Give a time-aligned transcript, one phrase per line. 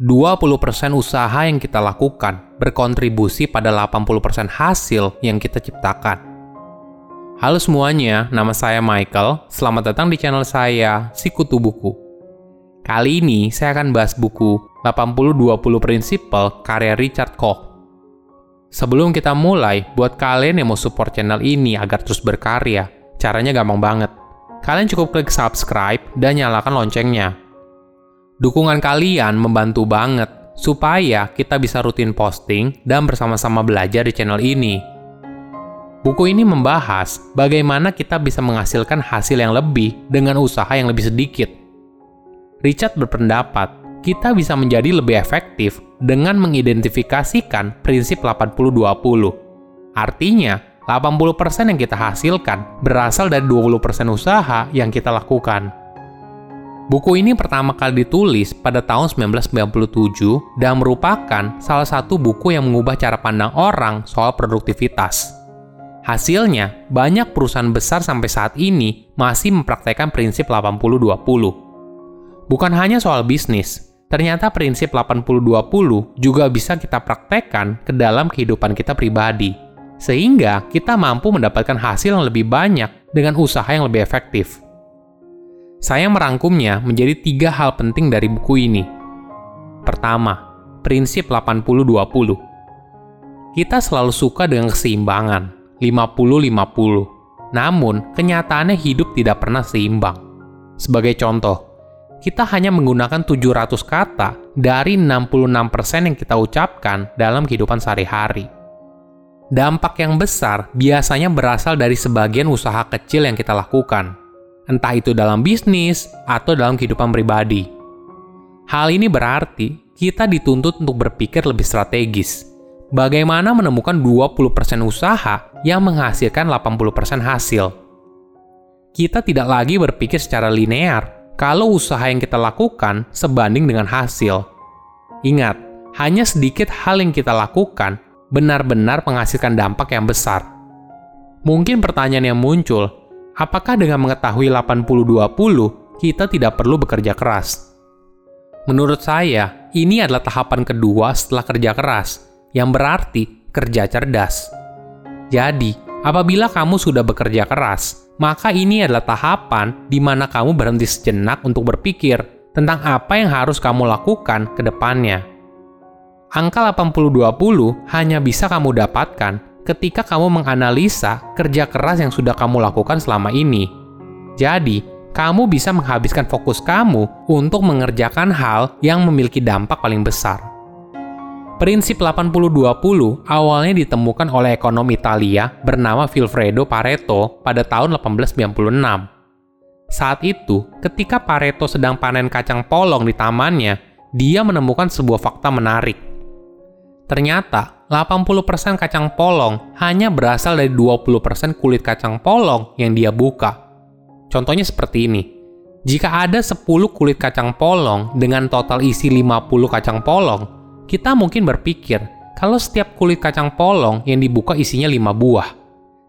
[0.00, 6.16] 20% usaha yang kita lakukan berkontribusi pada 80% hasil yang kita ciptakan.
[7.36, 9.44] Halo semuanya, nama saya Michael.
[9.52, 11.92] Selamat datang di channel saya, Sikutu Buku.
[12.80, 14.56] Kali ini saya akan bahas buku
[14.88, 17.60] 80-20 Prinsipal karya Richard Koch.
[18.72, 22.88] Sebelum kita mulai, buat kalian yang mau support channel ini agar terus berkarya,
[23.20, 24.10] caranya gampang banget.
[24.64, 27.49] Kalian cukup klik subscribe dan nyalakan loncengnya
[28.40, 34.80] Dukungan kalian membantu banget supaya kita bisa rutin posting dan bersama-sama belajar di channel ini.
[36.00, 41.52] Buku ini membahas bagaimana kita bisa menghasilkan hasil yang lebih dengan usaha yang lebih sedikit.
[42.64, 49.92] Richard berpendapat, kita bisa menjadi lebih efektif dengan mengidentifikasikan prinsip 80-20.
[49.92, 50.56] Artinya,
[50.88, 55.89] 80% yang kita hasilkan berasal dari 20% usaha yang kita lakukan.
[56.90, 62.98] Buku ini pertama kali ditulis pada tahun 1997 dan merupakan salah satu buku yang mengubah
[62.98, 65.30] cara pandang orang soal produktivitas.
[66.02, 72.50] Hasilnya, banyak perusahaan besar sampai saat ini masih mempraktekkan prinsip 80-20.
[72.50, 78.98] Bukan hanya soal bisnis, ternyata prinsip 80-20 juga bisa kita praktekkan ke dalam kehidupan kita
[78.98, 79.54] pribadi.
[80.02, 84.58] Sehingga kita mampu mendapatkan hasil yang lebih banyak dengan usaha yang lebih efektif.
[85.80, 88.84] Saya merangkumnya menjadi tiga hal penting dari buku ini.
[89.80, 90.36] Pertama,
[90.84, 92.36] prinsip 80-20.
[93.56, 97.56] Kita selalu suka dengan keseimbangan, 50-50.
[97.56, 100.20] Namun, kenyataannya hidup tidak pernah seimbang.
[100.76, 101.64] Sebagai contoh,
[102.20, 108.44] kita hanya menggunakan 700 kata dari 66% yang kita ucapkan dalam kehidupan sehari-hari.
[109.48, 114.19] Dampak yang besar biasanya berasal dari sebagian usaha kecil yang kita lakukan,
[114.70, 117.66] entah itu dalam bisnis atau dalam kehidupan pribadi.
[118.70, 122.46] Hal ini berarti kita dituntut untuk berpikir lebih strategis.
[122.94, 124.38] Bagaimana menemukan 20%
[124.86, 127.74] usaha yang menghasilkan 80% hasil?
[128.90, 134.42] Kita tidak lagi berpikir secara linear kalau usaha yang kita lakukan sebanding dengan hasil.
[135.22, 135.54] Ingat,
[135.98, 137.98] hanya sedikit hal yang kita lakukan
[138.34, 140.46] benar-benar menghasilkan dampak yang besar.
[141.46, 142.99] Mungkin pertanyaan yang muncul,
[143.36, 147.74] apakah dengan mengetahui 80-20, kita tidak perlu bekerja keras?
[148.68, 152.08] Menurut saya, ini adalah tahapan kedua setelah kerja keras,
[152.54, 154.50] yang berarti kerja cerdas.
[155.30, 161.40] Jadi, apabila kamu sudah bekerja keras, maka ini adalah tahapan di mana kamu berhenti sejenak
[161.42, 162.20] untuk berpikir
[162.52, 165.24] tentang apa yang harus kamu lakukan ke depannya.
[166.30, 172.98] Angka 80-20 hanya bisa kamu dapatkan ketika kamu menganalisa kerja keras yang sudah kamu lakukan
[172.98, 173.70] selama ini.
[174.34, 174.82] Jadi,
[175.14, 180.42] kamu bisa menghabiskan fokus kamu untuk mengerjakan hal yang memiliki dampak paling besar.
[181.62, 189.92] Prinsip 80-20 awalnya ditemukan oleh ekonom Italia bernama Vilfredo Pareto pada tahun 1896.
[189.92, 193.76] Saat itu, ketika Pareto sedang panen kacang polong di tamannya,
[194.16, 196.09] dia menemukan sebuah fakta menarik.
[197.10, 203.66] Ternyata, 80% kacang polong hanya berasal dari 20% kulit kacang polong yang dia buka.
[204.30, 205.22] Contohnya seperti ini.
[205.82, 206.62] Jika ada 10
[206.94, 210.46] kulit kacang polong dengan total isi 50 kacang polong,
[210.86, 211.98] kita mungkin berpikir
[212.38, 215.48] kalau setiap kulit kacang polong yang dibuka isinya 5 buah.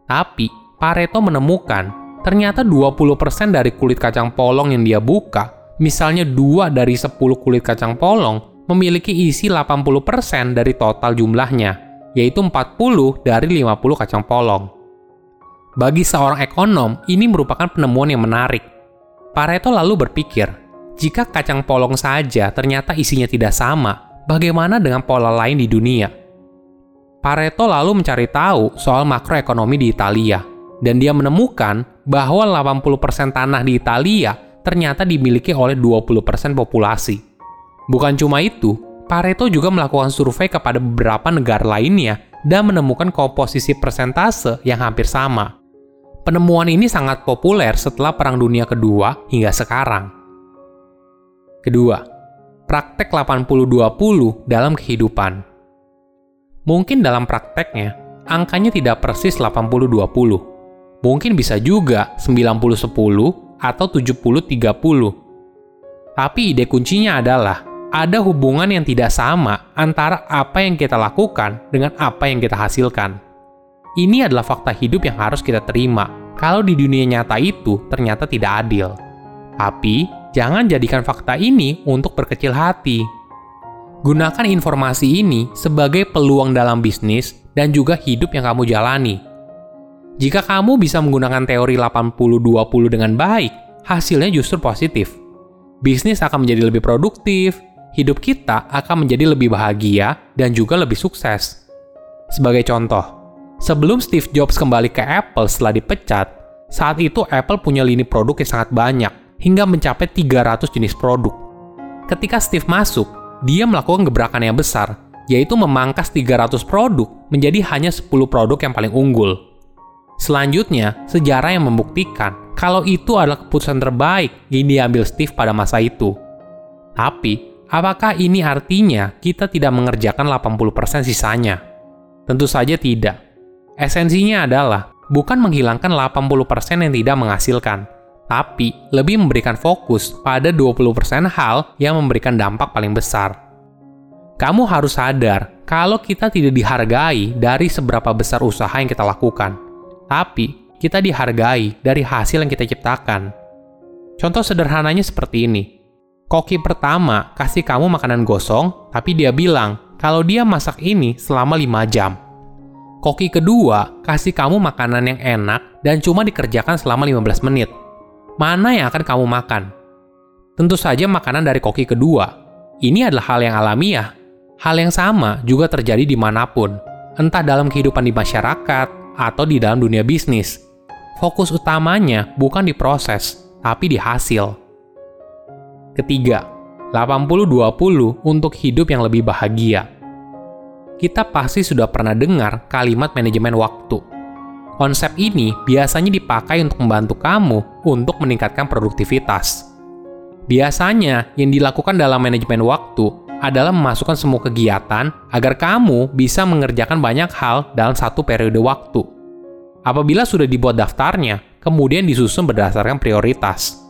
[0.06, 1.90] Tapi, Pareto menemukan
[2.22, 7.98] ternyata 20% dari kulit kacang polong yang dia buka, misalnya 2 dari 10 kulit kacang
[7.98, 11.72] polong, memiliki isi 80% dari total jumlahnya,
[12.16, 14.72] yaitu 40 dari 50 kacang polong.
[15.72, 18.64] Bagi seorang ekonom, ini merupakan penemuan yang menarik.
[19.32, 20.52] Pareto lalu berpikir,
[21.00, 26.12] jika kacang polong saja ternyata isinya tidak sama, bagaimana dengan pola lain di dunia?
[27.24, 30.44] Pareto lalu mencari tahu soal makroekonomi di Italia,
[30.84, 37.31] dan dia menemukan bahwa 80% tanah di Italia ternyata dimiliki oleh 20% populasi.
[37.92, 38.80] Bukan cuma itu,
[39.12, 45.60] Pareto juga melakukan survei kepada beberapa negara lainnya dan menemukan komposisi persentase yang hampir sama.
[46.24, 50.08] Penemuan ini sangat populer setelah Perang Dunia Kedua hingga sekarang.
[51.60, 52.00] Kedua,
[52.64, 55.44] praktek 80-20 dalam kehidupan.
[56.64, 58.00] Mungkin dalam prakteknya,
[58.32, 61.04] angkanya tidak persis 80-20.
[61.04, 62.96] Mungkin bisa juga 90-10
[63.60, 66.16] atau 70-30.
[66.16, 71.92] Tapi ide kuncinya adalah ada hubungan yang tidak sama antara apa yang kita lakukan dengan
[72.00, 73.20] apa yang kita hasilkan.
[74.00, 76.08] Ini adalah fakta hidup yang harus kita terima.
[76.40, 78.96] Kalau di dunia nyata itu ternyata tidak adil.
[79.60, 83.04] Tapi, jangan jadikan fakta ini untuk berkecil hati.
[84.02, 89.20] Gunakan informasi ini sebagai peluang dalam bisnis dan juga hidup yang kamu jalani.
[90.18, 95.12] Jika kamu bisa menggunakan teori 80-20 dengan baik, hasilnya justru positif.
[95.84, 97.60] Bisnis akan menjadi lebih produktif,
[97.96, 101.68] hidup kita akan menjadi lebih bahagia dan juga lebih sukses.
[102.32, 103.04] Sebagai contoh,
[103.60, 106.28] sebelum Steve Jobs kembali ke Apple setelah dipecat,
[106.72, 111.36] saat itu Apple punya lini produk yang sangat banyak, hingga mencapai 300 jenis produk.
[112.08, 113.10] Ketika Steve masuk,
[113.44, 114.96] dia melakukan gebrakan yang besar,
[115.28, 119.36] yaitu memangkas 300 produk menjadi hanya 10 produk yang paling unggul.
[120.22, 126.14] Selanjutnya, sejarah yang membuktikan kalau itu adalah keputusan terbaik yang diambil Steve pada masa itu.
[126.94, 131.64] Tapi, apakah ini artinya kita tidak mengerjakan 80% sisanya?
[132.28, 133.18] Tentu saja tidak.
[133.80, 137.80] Esensinya adalah bukan menghilangkan 80% yang tidak menghasilkan,
[138.30, 143.34] tapi lebih memberikan fokus pada 20% hal yang memberikan dampak paling besar.
[144.38, 149.56] Kamu harus sadar kalau kita tidak dihargai dari seberapa besar usaha yang kita lakukan,
[150.10, 153.30] tapi kita dihargai dari hasil yang kita ciptakan.
[154.18, 155.81] Contoh sederhananya seperti ini.
[156.32, 161.92] Koki pertama kasih kamu makanan gosong, tapi dia bilang kalau dia masak ini selama 5
[161.92, 162.16] jam.
[163.04, 167.68] Koki kedua kasih kamu makanan yang enak dan cuma dikerjakan selama 15 menit
[168.42, 169.64] mana yang akan kamu makan?
[170.56, 172.42] Tentu saja makanan dari koki kedua.
[172.82, 174.18] Ini adalah hal yang alamiah.
[174.62, 176.78] Hal yang sama juga terjadi di mana pun,
[177.18, 178.88] entah dalam kehidupan di masyarakat
[179.18, 180.62] atau di dalam dunia bisnis.
[181.22, 184.61] Fokus utamanya bukan di proses, tapi di hasil.
[185.92, 186.48] Ketiga,
[186.96, 189.88] 80-20 untuk hidup yang lebih bahagia.
[190.96, 194.12] Kita pasti sudah pernah dengar kalimat manajemen waktu
[194.82, 199.70] Konsep ini biasanya dipakai untuk membantu kamu untuk meningkatkan produktivitas.
[200.50, 203.06] Biasanya, yang dilakukan dalam manajemen waktu
[203.46, 209.06] adalah memasukkan semua kegiatan agar kamu bisa mengerjakan banyak hal dalam satu periode waktu.
[209.86, 213.81] Apabila sudah dibuat daftarnya, kemudian disusun berdasarkan prioritas.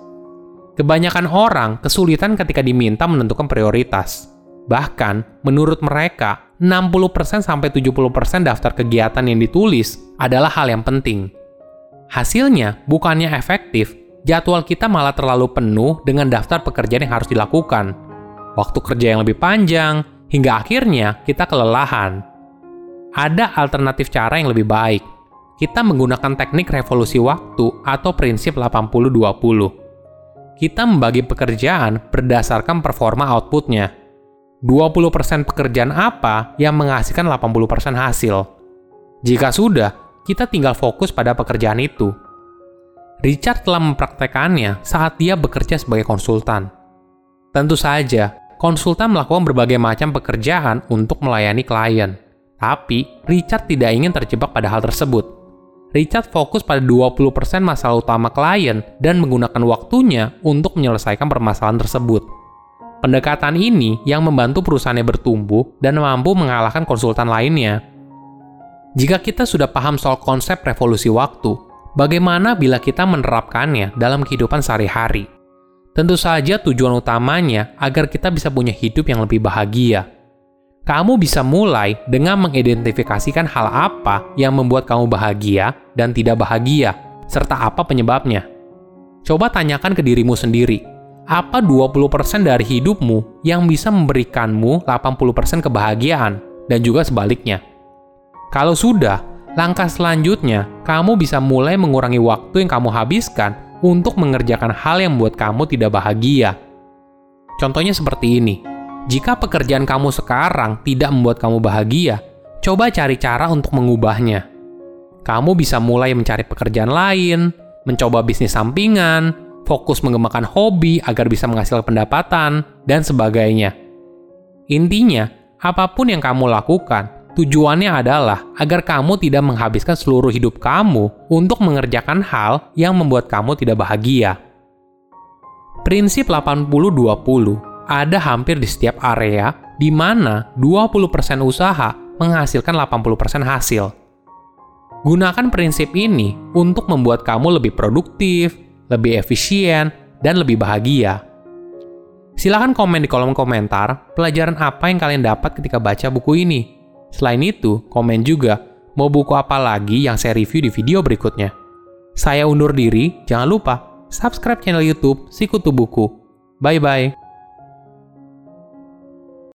[0.71, 4.31] Kebanyakan orang kesulitan ketika diminta menentukan prioritas.
[4.71, 11.27] Bahkan, menurut mereka, 60% sampai 70% daftar kegiatan yang ditulis adalah hal yang penting.
[12.07, 17.91] Hasilnya, bukannya efektif, jadwal kita malah terlalu penuh dengan daftar pekerjaan yang harus dilakukan.
[18.55, 22.23] Waktu kerja yang lebih panjang, hingga akhirnya kita kelelahan.
[23.11, 25.03] Ada alternatif cara yang lebih baik.
[25.59, 29.80] Kita menggunakan teknik revolusi waktu atau prinsip 80-20.
[30.61, 33.97] Kita membagi pekerjaan berdasarkan performa outputnya
[34.61, 38.45] 20% pekerjaan apa yang menghasilkan 80% hasil.
[39.25, 42.13] Jika sudah, kita tinggal fokus pada pekerjaan itu.
[43.25, 46.69] Richard telah mempraktekannya saat dia bekerja sebagai konsultan.
[47.49, 52.21] Tentu saja, konsultan melakukan berbagai macam pekerjaan untuk melayani klien.
[52.61, 55.40] Tapi, Richard tidak ingin terjebak pada hal tersebut.
[55.91, 57.19] Richard fokus pada 20%
[57.59, 62.23] masalah utama klien dan menggunakan waktunya untuk menyelesaikan permasalahan tersebut.
[63.03, 67.83] Pendekatan ini yang membantu perusahaannya bertumbuh dan mampu mengalahkan konsultan lainnya.
[68.95, 71.51] Jika kita sudah paham soal konsep revolusi waktu,
[71.97, 75.27] bagaimana bila kita menerapkannya dalam kehidupan sehari-hari?
[75.91, 80.20] Tentu saja tujuan utamanya agar kita bisa punya hidup yang lebih bahagia.
[80.81, 86.97] Kamu bisa mulai dengan mengidentifikasikan hal apa yang membuat kamu bahagia dan tidak bahagia,
[87.29, 88.49] serta apa penyebabnya.
[89.21, 90.81] Coba tanyakan ke dirimu sendiri,
[91.29, 97.61] apa 20% dari hidupmu yang bisa memberikanmu 80% kebahagiaan dan juga sebaliknya.
[98.49, 99.21] Kalau sudah,
[99.53, 103.53] langkah selanjutnya kamu bisa mulai mengurangi waktu yang kamu habiskan
[103.85, 106.57] untuk mengerjakan hal yang membuat kamu tidak bahagia.
[107.61, 108.70] Contohnya seperti ini.
[109.09, 112.21] Jika pekerjaan kamu sekarang tidak membuat kamu bahagia,
[112.61, 114.45] coba cari cara untuk mengubahnya.
[115.25, 117.49] Kamu bisa mulai mencari pekerjaan lain,
[117.89, 119.33] mencoba bisnis sampingan,
[119.65, 123.73] fokus mengembangkan hobi agar bisa menghasilkan pendapatan, dan sebagainya.
[124.69, 125.25] Intinya,
[125.57, 131.57] apa pun yang kamu lakukan, tujuannya adalah agar kamu tidak menghabiskan seluruh hidup kamu untuk
[131.65, 134.37] mengerjakan hal yang membuat kamu tidak bahagia.
[135.81, 141.11] Prinsip 80-20 ada hampir di setiap area di mana 20%
[141.43, 143.91] usaha menghasilkan 80% hasil.
[145.01, 148.55] Gunakan prinsip ini untuk membuat kamu lebih produktif,
[148.87, 149.89] lebih efisien,
[150.21, 151.25] dan lebih bahagia.
[152.37, 156.77] Silahkan komen di kolom komentar pelajaran apa yang kalian dapat ketika baca buku ini.
[157.11, 158.61] Selain itu, komen juga
[158.95, 161.51] mau buku apa lagi yang saya review di video berikutnya.
[162.15, 163.75] Saya undur diri, jangan lupa
[164.13, 166.07] subscribe channel YouTube Sikutu Buku.
[166.61, 167.20] Bye bye.